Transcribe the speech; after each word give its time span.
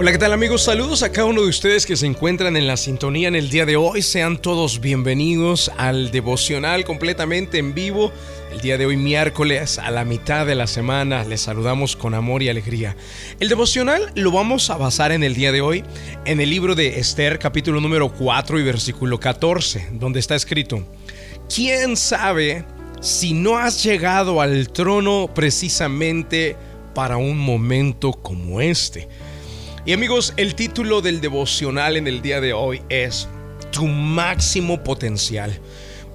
Hola, 0.00 0.12
¿qué 0.12 0.18
tal 0.18 0.32
amigos? 0.32 0.62
Saludos 0.62 1.02
a 1.02 1.12
cada 1.12 1.26
uno 1.26 1.42
de 1.42 1.48
ustedes 1.50 1.84
que 1.84 1.94
se 1.94 2.06
encuentran 2.06 2.56
en 2.56 2.66
la 2.66 2.78
sintonía 2.78 3.28
en 3.28 3.36
el 3.36 3.50
día 3.50 3.66
de 3.66 3.76
hoy. 3.76 4.00
Sean 4.00 4.40
todos 4.40 4.80
bienvenidos 4.80 5.70
al 5.76 6.10
devocional 6.10 6.86
completamente 6.86 7.58
en 7.58 7.74
vivo. 7.74 8.10
El 8.50 8.62
día 8.62 8.78
de 8.78 8.86
hoy, 8.86 8.96
miércoles, 8.96 9.78
a 9.78 9.90
la 9.90 10.06
mitad 10.06 10.46
de 10.46 10.54
la 10.54 10.66
semana, 10.66 11.22
les 11.24 11.42
saludamos 11.42 11.96
con 11.96 12.14
amor 12.14 12.42
y 12.42 12.48
alegría. 12.48 12.96
El 13.40 13.50
devocional 13.50 14.10
lo 14.14 14.30
vamos 14.30 14.70
a 14.70 14.78
basar 14.78 15.12
en 15.12 15.22
el 15.22 15.34
día 15.34 15.52
de 15.52 15.60
hoy 15.60 15.84
en 16.24 16.40
el 16.40 16.48
libro 16.48 16.74
de 16.74 16.98
Esther, 16.98 17.38
capítulo 17.38 17.78
número 17.78 18.10
4 18.10 18.58
y 18.58 18.62
versículo 18.62 19.20
14, 19.20 19.88
donde 19.92 20.18
está 20.18 20.34
escrito, 20.34 20.82
¿quién 21.54 21.98
sabe 21.98 22.64
si 23.02 23.34
no 23.34 23.58
has 23.58 23.84
llegado 23.84 24.40
al 24.40 24.70
trono 24.70 25.28
precisamente 25.34 26.56
para 26.94 27.18
un 27.18 27.36
momento 27.36 28.12
como 28.12 28.62
este? 28.62 29.06
Y 29.90 29.92
amigos, 29.92 30.34
el 30.36 30.54
título 30.54 31.00
del 31.00 31.20
devocional 31.20 31.96
en 31.96 32.06
el 32.06 32.22
día 32.22 32.40
de 32.40 32.52
hoy 32.52 32.80
es 32.88 33.26
Tu 33.72 33.88
máximo 33.88 34.84
potencial. 34.84 35.58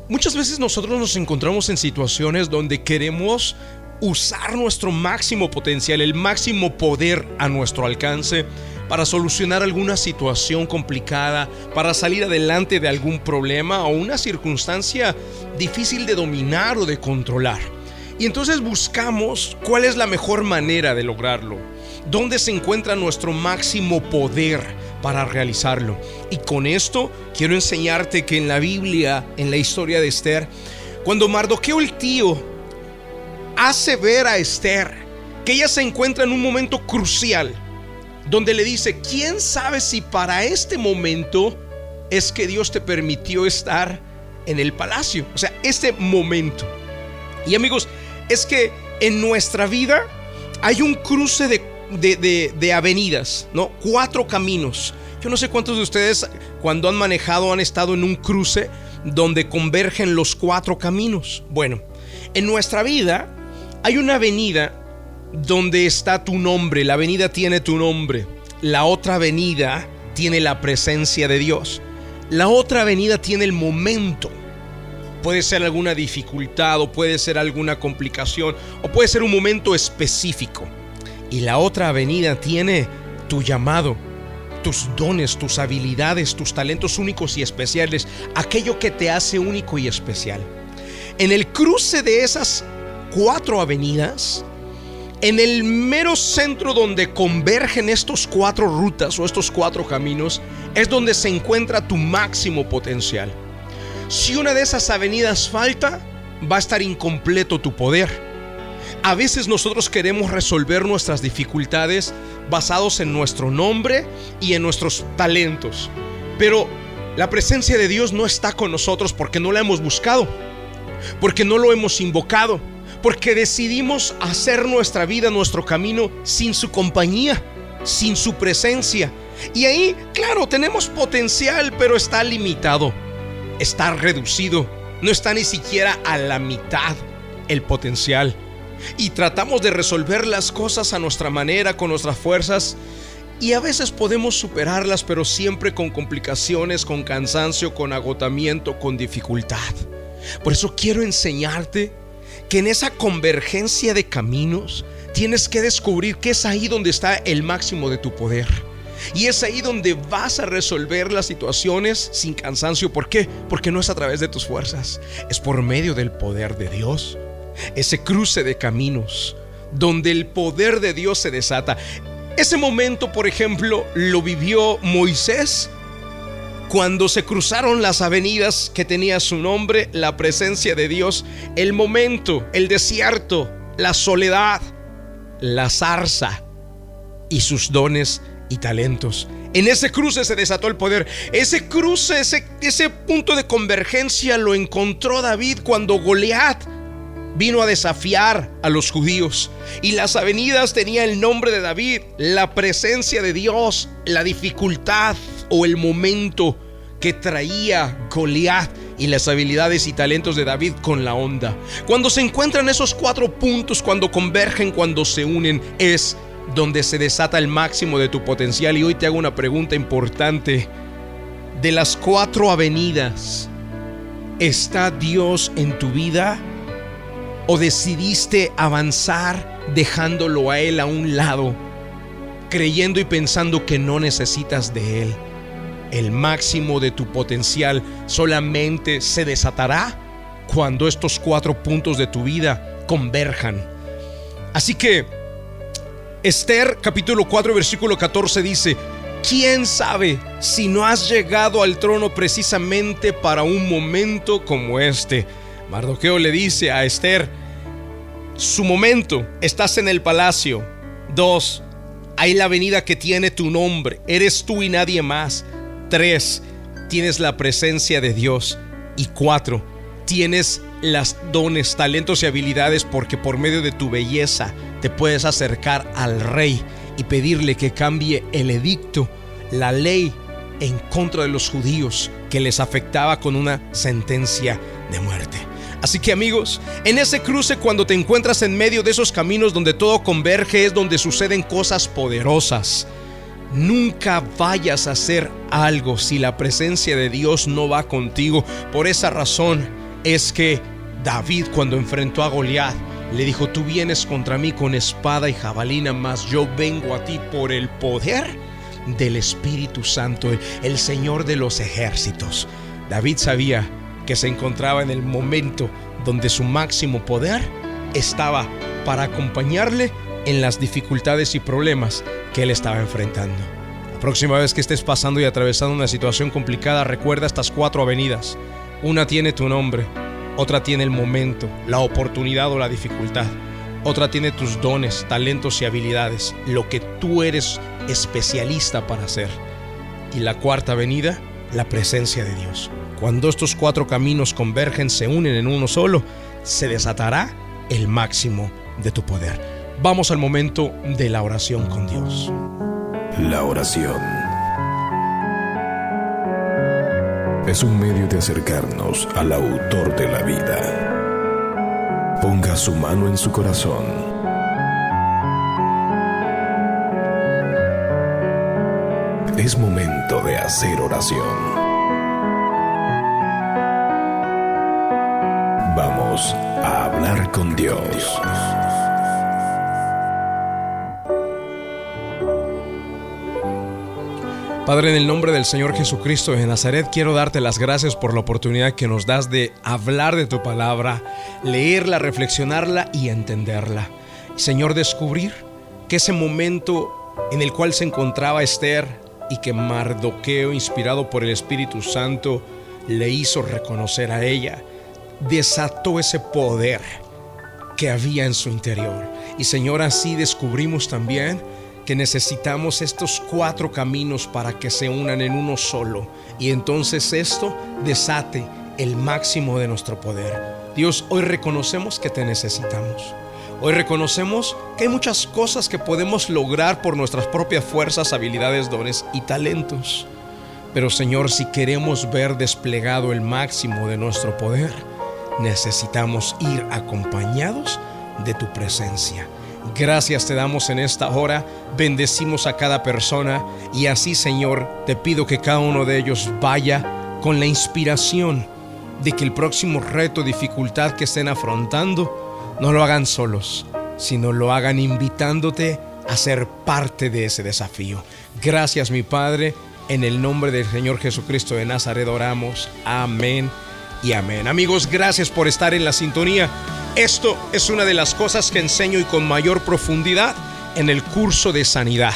Muchas 0.08 0.34
veces 0.34 0.60
nosotros 0.60 0.98
nos 0.98 1.18
encontramos 1.18 1.68
en 1.68 1.76
situaciones 1.76 2.50
donde 2.50 2.84
queremos 2.84 3.58
usar 4.00 4.56
nuestro 4.56 4.94
máximo 4.94 5.52
potencial, 5.52 6.00
el 6.00 6.14
máximo 6.14 6.78
poder 6.78 7.28
a 7.38 7.50
nuestro 7.50 7.86
alcance 7.86 8.46
para 8.88 9.06
solucionar 9.06 9.62
alguna 9.62 9.98
situación 9.98 10.68
complicada, 10.68 11.50
para 11.74 11.94
salir 11.94 12.24
adelante 12.24 12.80
de 12.80 12.88
algún 12.88 13.20
problema 13.20 13.84
o 13.84 13.90
una 13.90 14.18
circunstancia 14.18 15.14
difícil 15.60 16.06
de 16.06 16.16
dominar 16.16 16.78
o 16.78 16.86
de 16.86 16.98
controlar. 16.98 17.60
Y 18.20 18.26
entonces 18.26 18.62
buscamos 18.62 19.58
cuál 19.66 19.84
es 19.84 19.98
la 19.98 20.08
mejor 20.08 20.46
manera 20.46 20.96
de 20.96 21.04
lograrlo 21.04 21.75
dónde 22.10 22.40
se 22.40 22.52
encuentra 22.52 22.96
nuestro 22.96 23.32
máximo 23.32 24.02
poder 24.10 24.62
para 25.02 25.26
realizarlo. 25.26 25.98
Y 26.30 26.38
con 26.38 26.66
esto 26.66 27.12
quiero 27.36 27.54
enseñarte 27.54 28.26
que 28.26 28.38
en 28.38 28.48
la 28.48 28.60
Biblia, 28.60 29.26
en 29.38 29.52
la 29.52 29.58
historia 29.58 30.02
de 30.02 30.08
Esther, 30.08 30.48
cuando 31.04 31.28
Mardoqueo 31.28 31.80
el 31.80 31.94
tío 31.98 32.42
hace 33.56 33.96
ver 33.96 34.28
a 34.28 34.38
Esther 34.38 35.06
que 35.46 35.54
ella 35.54 35.68
se 35.68 35.82
encuentra 35.82 36.24
en 36.24 36.32
un 36.32 36.42
momento 36.42 36.86
crucial, 36.88 37.54
donde 38.30 38.54
le 38.56 38.64
dice, 38.64 39.00
¿quién 39.00 39.40
sabe 39.40 39.80
si 39.80 40.02
para 40.02 40.44
este 40.44 40.78
momento 40.78 41.56
es 42.10 42.32
que 42.32 42.48
Dios 42.48 42.72
te 42.72 42.82
permitió 42.82 43.46
estar 43.46 44.00
en 44.48 44.60
el 44.60 44.74
palacio? 44.74 45.26
O 45.36 45.38
sea, 45.38 45.54
este 45.62 45.92
momento. 45.92 46.66
Y 47.46 47.54
amigos, 47.54 47.88
es 48.28 48.48
que 48.48 48.72
en 49.02 49.22
nuestra 49.22 49.68
vida 49.68 50.08
hay 50.64 50.82
un 50.82 50.96
cruce 50.96 51.48
de 51.48 51.75
de, 51.92 52.74
avenidas, 52.74 53.48
¿no? 53.54 53.72
Cuatro 53.82 54.28
caminos. 54.28 54.94
Yo 55.22 55.30
no 55.30 55.38
sé 55.38 55.50
cuántos 55.50 55.78
de 55.78 55.84
ustedes 55.84 56.30
cuando 56.62 56.88
han 56.88 56.96
manejado 56.96 57.52
han 57.52 57.60
estado 57.60 57.94
en 57.94 58.04
un 58.04 58.16
cruce 58.16 58.70
donde 59.04 59.50
convergen 59.50 60.16
los 60.16 60.36
cuatro 60.36 60.78
caminos. 60.78 61.44
Bueno, 61.50 61.82
en 62.34 62.46
nuestra 62.46 62.84
vida 62.84 63.28
hay 63.84 63.98
una 63.98 64.16
avenida 64.16 64.82
donde 65.34 65.86
está 65.86 66.24
tu 66.24 66.38
nombre, 66.38 66.84
la 66.84 66.94
avenida 66.94 67.30
tiene 67.30 67.60
tu 67.60 67.78
nombre. 67.78 68.28
La 68.62 68.86
otra 68.86 69.16
avenida 69.16 69.88
tiene 70.14 70.40
la 70.40 70.62
presencia 70.62 71.28
de 71.28 71.40
Dios. 71.40 71.82
La 72.30 72.48
otra 72.48 72.82
avenida 72.82 73.20
tiene 73.20 73.46
el 73.46 73.52
momento. 73.52 74.32
Puede 75.22 75.44
ser 75.44 75.64
alguna 75.64 75.94
dificultad 75.94 76.80
o 76.80 76.92
puede 76.92 77.18
ser 77.18 77.38
alguna 77.38 77.80
complicación 77.80 78.56
o 78.82 78.92
puede 78.92 79.08
ser 79.08 79.24
un 79.24 79.32
momento 79.32 79.76
específico. 79.76 80.68
Y 81.30 81.42
la 81.42 81.58
otra 81.58 81.90
avenida 81.90 82.40
tiene 82.40 82.88
tu 83.28 83.42
llamado, 83.42 83.96
tus 84.64 84.90
dones, 84.96 85.38
tus 85.38 85.60
habilidades, 85.60 86.36
tus 86.36 86.54
talentos 86.54 86.98
únicos 86.98 87.38
y 87.38 87.42
especiales, 87.42 88.08
aquello 88.36 88.80
que 88.80 88.92
te 88.92 89.10
hace 89.10 89.40
único 89.40 89.78
y 89.78 89.88
especial. 89.88 90.42
En 91.18 91.32
el 91.32 91.48
cruce 91.48 92.04
de 92.04 92.24
esas 92.24 92.64
cuatro 93.14 93.62
avenidas, 93.62 94.44
en 95.22 95.40
el 95.40 95.64
mero 95.64 96.16
centro 96.16 96.74
donde 96.74 97.14
convergen 97.14 97.90
estos 97.90 98.28
cuatro 98.28 98.68
rutas 98.68 99.18
o 99.20 99.26
estos 99.26 99.50
cuatro 99.50 99.86
caminos, 99.86 100.42
es 100.74 100.90
donde 100.90 101.14
se 101.14 101.30
encuentra 101.30 101.88
tu 101.88 101.96
máximo 101.96 102.68
potencial. 102.68 103.32
Si 104.08 104.36
una 104.36 104.54
de 104.54 104.62
esas 104.62 104.90
avenidas 104.90 105.50
falta, 105.50 106.00
va 106.52 106.58
a 106.58 106.60
estar 106.60 106.82
incompleto 106.82 107.60
tu 107.60 107.76
poder 107.76 108.25
a 109.06 109.14
veces 109.14 109.48
nosotros 109.48 109.88
queremos 109.88 110.32
resolver 110.32 110.84
nuestras 110.84 111.22
dificultades 111.22 112.12
basados 112.50 113.00
en 113.00 113.14
nuestro 113.14 113.52
nombre 113.52 114.08
y 114.42 114.56
en 114.56 114.64
nuestros 114.64 115.06
talentos. 115.16 115.92
Pero 116.40 116.68
la 117.16 117.30
presencia 117.30 117.78
de 117.78 117.88
Dios 117.88 118.14
no 118.14 118.26
está 118.26 118.54
con 118.54 118.72
nosotros 118.72 119.14
porque 119.14 119.40
no 119.40 119.52
la 119.52 119.60
hemos 119.60 119.80
buscado, 119.80 120.28
porque 121.22 121.46
no 121.46 121.60
lo 121.60 121.72
hemos 121.72 122.02
invocado, 122.02 122.60
porque 123.04 123.36
decidimos 123.36 124.16
hacer 124.22 124.66
nuestra 124.66 125.06
vida, 125.06 125.30
nuestro 125.30 125.64
camino 125.64 126.10
sin 126.24 126.56
su 126.56 126.72
compañía, 126.72 127.40
sin 127.84 128.16
su 128.16 128.34
presencia. 128.34 129.12
Y 129.54 129.66
ahí, 129.66 129.96
claro, 130.16 130.48
tenemos 130.48 130.88
potencial, 130.88 131.72
pero 131.78 131.96
está 131.96 132.24
limitado, 132.24 132.92
está 133.60 133.94
reducido, 133.94 134.68
no 135.04 135.12
está 135.12 135.36
ni 135.36 135.44
siquiera 135.44 135.96
a 136.06 136.18
la 136.18 136.40
mitad 136.40 136.96
el 137.48 137.62
potencial 137.62 138.36
y 138.98 139.12
tratamos 139.12 139.62
de 139.62 139.72
resolver 139.72 140.26
las 140.26 140.52
cosas 140.52 140.94
a 140.94 141.00
nuestra 141.00 141.30
manera, 141.30 141.78
con 141.78 141.90
nuestras 141.90 142.18
fuerzas. 142.18 142.78
Y 143.40 143.54
a 143.54 143.60
veces 143.60 143.92
podemos 143.92 144.36
superarlas, 144.36 145.04
pero 145.04 145.26
siempre 145.26 145.74
con 145.74 145.90
complicaciones, 145.90 146.86
con 146.86 147.04
cansancio, 147.04 147.74
con 147.74 147.92
agotamiento, 147.92 148.80
con 148.80 148.96
dificultad. 148.96 149.58
Por 150.44 150.54
eso 150.54 150.76
quiero 150.76 151.04
enseñarte 151.04 151.92
que 152.50 152.60
en 152.60 152.68
esa 152.68 152.92
convergencia 152.92 153.94
de 153.94 154.06
caminos 154.06 154.86
tienes 155.14 155.50
que 155.50 155.62
descubrir 155.62 156.18
que 156.18 156.32
es 156.32 156.46
ahí 156.46 156.68
donde 156.68 156.90
está 156.90 157.16
el 157.16 157.44
máximo 157.44 157.90
de 157.90 157.98
tu 157.98 158.16
poder. 158.16 158.48
Y 159.14 159.26
es 159.26 159.44
ahí 159.44 159.62
donde 159.62 159.94
vas 159.94 160.40
a 160.40 160.46
resolver 160.46 161.12
las 161.12 161.26
situaciones 161.26 162.10
sin 162.14 162.34
cansancio. 162.34 162.92
¿Por 162.92 163.10
qué? 163.10 163.28
Porque 163.50 163.72
no 163.72 163.82
es 163.82 163.90
a 163.90 163.96
través 163.96 164.22
de 164.22 164.30
tus 164.30 164.48
fuerzas, 164.48 165.02
es 165.30 165.40
por 165.42 165.62
medio 165.62 165.94
del 165.94 166.12
poder 166.12 166.58
de 166.58 166.70
Dios 166.70 167.18
ese 167.76 168.00
cruce 168.00 168.44
de 168.44 168.58
caminos 168.58 169.36
donde 169.72 170.12
el 170.12 170.26
poder 170.28 170.80
de 170.80 170.94
Dios 170.94 171.20
se 171.20 171.32
desata. 171.32 171.78
Ese 172.38 172.58
momento, 172.58 173.12
por 173.12 173.28
ejemplo, 173.28 173.86
lo 173.94 174.22
vivió 174.22 174.78
Moisés 174.80 175.70
cuando 176.70 177.08
se 177.08 177.24
cruzaron 177.24 177.82
las 177.82 178.02
avenidas 178.02 178.72
que 178.74 178.86
tenía 178.86 179.20
su 179.20 179.38
nombre, 179.38 179.90
la 179.94 180.18
presencia 180.18 180.76
de 180.76 180.88
Dios, 180.88 181.26
el 181.56 181.74
momento, 181.74 182.46
el 182.54 182.68
desierto, 182.68 183.50
la 183.78 183.94
soledad, 183.94 184.62
la 185.40 185.70
zarza 185.70 186.44
y 187.30 187.42
sus 187.42 187.72
dones 187.72 188.22
y 188.50 188.58
talentos. 188.58 189.28
En 189.54 189.68
ese 189.68 189.92
cruce 189.92 190.26
se 190.26 190.36
desató 190.36 190.68
el 190.68 190.76
poder. 190.76 191.08
Ese 191.32 191.70
cruce, 191.70 192.20
ese, 192.20 192.46
ese 192.62 192.90
punto 192.90 193.36
de 193.38 193.48
convergencia 193.48 194.38
lo 194.38 194.54
encontró 194.54 195.22
David 195.22 195.60
cuando 195.64 195.98
Goliat 196.00 196.75
vino 197.36 197.62
a 197.62 197.66
desafiar 197.66 198.50
a 198.64 198.70
los 198.70 198.92
judíos. 198.92 199.52
Y 199.82 199.92
las 199.92 200.16
avenidas 200.16 200.74
tenían 200.74 201.10
el 201.10 201.20
nombre 201.20 201.52
de 201.52 201.62
David, 201.62 202.02
la 202.18 202.56
presencia 202.56 203.22
de 203.22 203.34
Dios, 203.34 203.90
la 204.06 204.24
dificultad 204.24 205.16
o 205.50 205.66
el 205.66 205.78
momento 205.78 206.58
que 207.00 207.14
traía 207.14 208.08
Goliat 208.10 208.70
y 208.98 209.08
las 209.08 209.28
habilidades 209.28 209.86
y 209.88 209.94
talentos 209.94 210.36
de 210.36 210.46
David 210.46 210.74
con 210.82 211.04
la 211.06 211.14
onda. 211.14 211.56
Cuando 211.86 212.10
se 212.10 212.22
encuentran 212.22 212.70
esos 212.70 212.96
cuatro 212.96 213.32
puntos, 213.32 213.84
cuando 213.84 214.10
convergen, 214.10 214.72
cuando 214.72 215.06
se 215.06 215.26
unen, 215.26 215.62
es 215.78 216.18
donde 216.56 216.84
se 216.84 216.98
desata 216.98 217.38
el 217.38 217.48
máximo 217.48 218.00
de 218.00 218.10
tu 218.10 218.24
potencial. 218.24 218.78
Y 218.78 218.84
hoy 218.84 218.96
te 218.96 219.06
hago 219.06 219.18
una 219.18 219.36
pregunta 219.36 219.76
importante. 219.76 220.68
De 221.62 221.72
las 221.72 221.96
cuatro 221.98 222.52
avenidas, 222.52 223.50
¿está 224.40 224.92
Dios 224.92 225.52
en 225.56 225.78
tu 225.80 225.90
vida? 225.90 226.40
¿O 227.48 227.60
decidiste 227.60 228.52
avanzar 228.58 229.62
dejándolo 229.76 230.50
a 230.50 230.60
Él 230.60 230.80
a 230.80 230.88
un 230.88 231.16
lado, 231.16 231.56
creyendo 232.50 233.00
y 233.00 233.06
pensando 233.06 233.66
que 233.68 233.78
no 233.78 234.00
necesitas 234.00 234.74
de 234.74 235.04
Él? 235.04 235.16
El 235.92 236.10
máximo 236.10 236.80
de 236.80 236.90
tu 236.90 237.06
potencial 237.12 237.84
solamente 238.08 239.00
se 239.00 239.26
desatará 239.26 239.96
cuando 240.52 240.88
estos 240.88 241.20
cuatro 241.20 241.62
puntos 241.62 242.00
de 242.00 242.08
tu 242.08 242.24
vida 242.24 242.80
converjan. 242.88 243.64
Así 244.54 244.74
que 244.74 245.06
Esther 246.24 246.80
capítulo 246.82 247.30
4 247.30 247.54
versículo 247.54 247.96
14 247.96 248.42
dice, 248.42 248.76
¿quién 249.28 249.68
sabe 249.68 250.18
si 250.40 250.68
no 250.68 250.84
has 250.84 251.08
llegado 251.08 251.62
al 251.62 251.78
trono 251.78 252.12
precisamente 252.12 253.14
para 253.14 253.44
un 253.44 253.70
momento 253.70 254.44
como 254.44 254.80
este? 254.80 255.28
Mardoqueo 255.70 256.20
le 256.20 256.32
dice 256.32 256.72
a 256.72 256.86
Esther, 256.86 257.30
su 258.36 258.64
momento, 258.64 259.26
estás 259.42 259.78
en 259.78 259.88
el 259.88 260.02
palacio. 260.02 260.66
Dos, 261.14 261.64
hay 262.18 262.34
la 262.34 262.46
avenida 262.46 262.84
que 262.84 262.96
tiene 262.96 263.32
tu 263.32 263.50
nombre, 263.50 264.02
eres 264.08 264.46
tú 264.46 264.62
y 264.62 264.70
nadie 264.70 265.02
más. 265.02 265.46
Tres, 265.90 266.44
tienes 266.90 267.20
la 267.20 267.38
presencia 267.38 268.02
de 268.02 268.14
Dios. 268.14 268.58
Y 268.98 269.06
cuatro, 269.06 269.64
tienes 270.06 270.62
las 270.82 271.18
dones, 271.32 271.76
talentos 271.76 272.24
y 272.24 272.26
habilidades 272.26 272.84
porque 272.84 273.18
por 273.18 273.38
medio 273.38 273.62
de 273.62 273.72
tu 273.72 273.90
belleza 273.90 274.54
te 274.82 274.90
puedes 274.90 275.26
acercar 275.26 275.92
al 275.96 276.22
rey 276.22 276.62
y 276.98 277.04
pedirle 277.04 277.56
que 277.56 277.72
cambie 277.72 278.24
el 278.32 278.52
edicto, 278.52 279.10
la 279.52 279.72
ley 279.72 280.14
en 280.60 280.78
contra 280.90 281.24
de 281.24 281.30
los 281.30 281.50
judíos 281.50 282.12
que 282.30 282.40
les 282.40 282.60
afectaba 282.60 283.20
con 283.20 283.36
una 283.36 283.62
sentencia 283.74 284.60
de 284.92 285.00
muerte. 285.00 285.38
Así 285.86 286.00
que 286.00 286.12
amigos, 286.12 286.60
en 286.84 286.98
ese 286.98 287.22
cruce 287.22 287.58
cuando 287.58 287.86
te 287.86 287.94
encuentras 287.94 288.42
en 288.42 288.58
medio 288.58 288.82
de 288.82 288.90
esos 288.90 289.12
caminos 289.12 289.54
donde 289.54 289.72
todo 289.72 290.02
converge 290.02 290.66
es 290.66 290.74
donde 290.74 290.98
suceden 290.98 291.44
cosas 291.44 291.88
poderosas. 291.88 292.88
Nunca 293.54 294.24
vayas 294.36 294.88
a 294.88 294.94
hacer 294.94 295.30
algo 295.52 296.00
si 296.00 296.18
la 296.18 296.38
presencia 296.38 296.98
de 296.98 297.12
Dios 297.12 297.48
no 297.48 297.70
va 297.70 297.84
contigo. 297.84 298.44
Por 298.72 298.88
esa 298.88 299.12
razón 299.12 299.64
es 300.04 300.34
que 300.34 300.60
David 301.04 301.50
cuando 301.54 301.78
enfrentó 301.78 302.24
a 302.24 302.30
Goliat 302.30 302.74
le 303.14 303.24
dijo, 303.24 303.48
tú 303.50 303.64
vienes 303.64 304.08
contra 304.08 304.40
mí 304.40 304.54
con 304.54 304.74
espada 304.74 305.30
y 305.30 305.36
jabalina, 305.36 305.94
mas 305.94 306.26
yo 306.26 306.48
vengo 306.58 306.96
a 306.96 307.06
ti 307.06 307.20
por 307.32 307.52
el 307.52 307.70
poder 307.70 308.26
del 308.98 309.18
Espíritu 309.18 309.84
Santo, 309.84 310.32
el 310.64 310.80
Señor 310.80 311.26
de 311.26 311.36
los 311.36 311.60
ejércitos. 311.60 312.48
David 312.90 313.18
sabía 313.18 313.70
que 314.06 314.16
se 314.16 314.28
encontraba 314.28 314.82
en 314.82 314.90
el 314.90 315.02
momento 315.02 315.70
donde 316.04 316.30
su 316.30 316.44
máximo 316.44 317.04
poder 317.06 317.42
estaba 317.94 318.48
para 318.86 319.04
acompañarle 319.04 319.92
en 320.26 320.42
las 320.42 320.60
dificultades 320.60 321.36
y 321.36 321.40
problemas 321.40 322.04
que 322.34 322.44
él 322.44 322.52
estaba 322.52 322.80
enfrentando. 322.80 323.36
La 323.94 324.00
próxima 324.00 324.38
vez 324.38 324.54
que 324.54 324.62
estés 324.62 324.84
pasando 324.84 325.20
y 325.20 325.24
atravesando 325.24 325.74
una 325.74 325.88
situación 325.88 326.30
complicada, 326.30 326.84
recuerda 326.84 327.26
estas 327.26 327.52
cuatro 327.52 327.82
avenidas. 327.82 328.38
Una 328.84 329.08
tiene 329.08 329.34
tu 329.34 329.48
nombre, 329.50 329.86
otra 330.38 330.62
tiene 330.62 330.84
el 330.84 330.90
momento, 330.90 331.48
la 331.68 331.80
oportunidad 331.80 332.52
o 332.52 332.60
la 332.60 332.70
dificultad. 332.70 333.26
Otra 333.84 334.12
tiene 334.12 334.32
tus 334.32 334.60
dones, 334.62 335.06
talentos 335.08 335.62
y 335.62 335.66
habilidades, 335.66 336.36
lo 336.46 336.68
que 336.68 336.80
tú 336.80 337.24
eres 337.24 337.60
especialista 337.88 338.86
para 338.86 339.06
hacer. 339.06 339.30
Y 340.14 340.20
la 340.20 340.40
cuarta 340.40 340.74
avenida, 340.74 341.20
la 341.54 341.68
presencia 341.70 342.24
de 342.24 342.36
Dios. 342.36 342.70
Cuando 343.00 343.30
estos 343.30 343.56
cuatro 343.56 343.88
caminos 343.88 344.34
convergen, 344.34 344.90
se 344.90 345.08
unen 345.08 345.36
en 345.36 345.48
uno 345.48 345.68
solo, 345.68 346.04
se 346.44 346.68
desatará 346.68 347.30
el 347.70 347.88
máximo 347.88 348.52
de 348.82 348.92
tu 348.92 349.04
poder. 349.04 349.40
Vamos 349.82 350.12
al 350.12 350.18
momento 350.18 350.72
de 350.98 351.10
la 351.10 351.22
oración 351.22 351.68
con 351.68 351.88
Dios. 351.88 352.32
La 353.20 353.44
oración 353.44 354.02
es 357.48 357.64
un 357.64 357.80
medio 357.80 358.08
de 358.08 358.18
acercarnos 358.18 359.08
al 359.16 359.32
autor 359.32 359.96
de 359.96 360.08
la 360.08 360.24
vida. 360.24 362.18
Ponga 362.22 362.56
su 362.56 362.74
mano 362.74 363.08
en 363.08 363.18
su 363.18 363.32
corazón. 363.32 364.15
Es 369.38 369.58
momento 369.58 370.22
de 370.22 370.38
hacer 370.38 370.80
oración. 370.80 371.28
Vamos 375.76 376.34
a 376.34 376.86
hablar 376.86 377.30
con 377.32 377.54
Dios. 377.54 377.78
Padre, 384.66 384.92
en 384.92 384.96
el 384.96 385.06
nombre 385.06 385.34
del 385.34 385.44
Señor 385.44 385.76
Jesucristo 385.76 386.32
de 386.32 386.48
Nazaret, 386.48 386.88
quiero 386.90 387.14
darte 387.14 387.42
las 387.42 387.60
gracias 387.60 387.98
por 387.98 388.14
la 388.14 388.22
oportunidad 388.22 388.72
que 388.72 388.88
nos 388.88 389.06
das 389.06 389.30
de 389.30 389.52
hablar 389.64 390.16
de 390.16 390.28
tu 390.28 390.42
palabra, 390.44 391.04
leerla, 391.44 392.00
reflexionarla 392.00 392.90
y 392.94 393.10
entenderla. 393.10 393.90
Señor, 394.38 394.76
descubrir 394.76 395.34
que 395.90 395.98
ese 395.98 396.14
momento 396.14 396.90
en 397.34 397.42
el 397.42 397.52
cual 397.52 397.74
se 397.74 397.84
encontraba 397.84 398.42
Esther 398.42 399.05
y 399.30 399.38
que 399.38 399.54
Mardoqueo, 399.54 400.54
inspirado 400.54 401.10
por 401.10 401.24
el 401.24 401.30
Espíritu 401.30 401.82
Santo, 401.82 402.42
le 402.88 403.10
hizo 403.10 403.42
reconocer 403.42 404.12
a 404.12 404.24
ella, 404.24 404.62
desató 405.20 406.00
ese 406.00 406.20
poder 406.20 406.82
que 407.78 407.90
había 407.90 408.26
en 408.26 408.34
su 408.34 408.50
interior. 408.50 409.06
Y 409.38 409.44
Señor, 409.44 409.82
así 409.82 410.16
descubrimos 410.16 410.88
también 410.88 411.42
que 411.86 411.96
necesitamos 411.96 412.82
estos 412.82 413.22
cuatro 413.30 413.72
caminos 413.72 414.28
para 414.28 414.58
que 414.58 414.70
se 414.70 414.90
unan 414.90 415.22
en 415.22 415.34
uno 415.34 415.56
solo 415.56 416.08
y 416.40 416.50
entonces 416.50 417.14
esto 417.14 417.56
desate 417.84 418.44
el 418.78 418.96
máximo 418.96 419.60
de 419.60 419.68
nuestro 419.68 420.02
poder. 420.02 420.34
Dios, 420.76 421.06
hoy 421.10 421.22
reconocemos 421.22 422.00
que 422.00 422.10
te 422.10 422.26
necesitamos. 422.26 423.14
Hoy 423.62 423.74
reconocemos 423.74 424.56
que 424.78 424.84
hay 424.84 424.90
muchas 424.90 425.26
cosas 425.26 425.70
que 425.70 425.80
podemos 425.80 426.30
lograr 426.30 426.82
por 426.82 426.98
nuestras 426.98 427.26
propias 427.28 427.64
fuerzas, 427.64 428.12
habilidades, 428.12 428.70
dones 428.70 429.06
y 429.14 429.22
talentos. 429.22 430.06
Pero 430.74 430.90
Señor, 430.90 431.32
si 431.32 431.46
queremos 431.46 432.12
ver 432.12 432.36
desplegado 432.38 433.14
el 433.14 433.22
máximo 433.22 433.88
de 433.88 433.96
nuestro 433.96 434.36
poder, 434.38 434.74
necesitamos 435.40 436.36
ir 436.42 436.66
acompañados 436.70 437.80
de 438.26 438.34
tu 438.34 438.52
presencia. 438.52 439.26
Gracias 439.74 440.26
te 440.26 440.36
damos 440.36 440.70
en 440.70 440.80
esta 440.80 441.10
hora, 441.10 441.46
bendecimos 441.78 442.48
a 442.48 442.58
cada 442.58 442.84
persona 442.84 443.44
y 443.74 443.88
así 443.88 444.16
Señor 444.16 444.68
te 444.86 444.98
pido 444.98 445.26
que 445.26 445.40
cada 445.40 445.60
uno 445.60 445.86
de 445.86 445.98
ellos 445.98 446.30
vaya 446.42 446.84
con 447.22 447.40
la 447.40 447.46
inspiración 447.46 448.46
de 449.02 449.14
que 449.14 449.24
el 449.24 449.34
próximo 449.34 449.80
reto, 449.80 450.24
dificultad 450.24 450.92
que 450.92 451.06
estén 451.06 451.28
afrontando, 451.28 452.25
no 452.60 452.72
lo 452.72 452.84
hagan 452.84 453.06
solos, 453.06 453.66
sino 453.98 454.32
lo 454.32 454.54
hagan 454.54 454.80
invitándote 454.80 455.80
a 456.08 456.18
ser 456.18 456.48
parte 456.48 457.10
de 457.10 457.26
ese 457.26 457.44
desafío. 457.44 458.04
Gracias 458.42 458.92
mi 458.92 459.04
Padre, 459.04 459.54
en 459.90 460.04
el 460.04 460.22
nombre 460.22 460.52
del 460.52 460.66
Señor 460.66 461.00
Jesucristo 461.00 461.56
de 461.56 461.66
Nazaret 461.66 462.08
oramos. 462.08 462.70
Amén 462.86 463.50
y 464.04 464.14
amén. 464.14 464.48
Amigos, 464.48 464.88
gracias 464.88 465.30
por 465.30 465.48
estar 465.48 465.74
en 465.74 465.86
la 465.86 465.94
sintonía. 465.94 466.50
Esto 466.96 467.38
es 467.52 467.70
una 467.70 467.86
de 467.86 467.94
las 467.94 468.16
cosas 468.16 468.52
que 468.52 468.60
enseño 468.60 469.00
y 469.00 469.04
con 469.04 469.28
mayor 469.28 469.62
profundidad 469.62 470.36
en 470.76 470.90
el 470.90 471.04
curso 471.04 471.52
de 471.52 471.66
sanidad. 471.66 472.14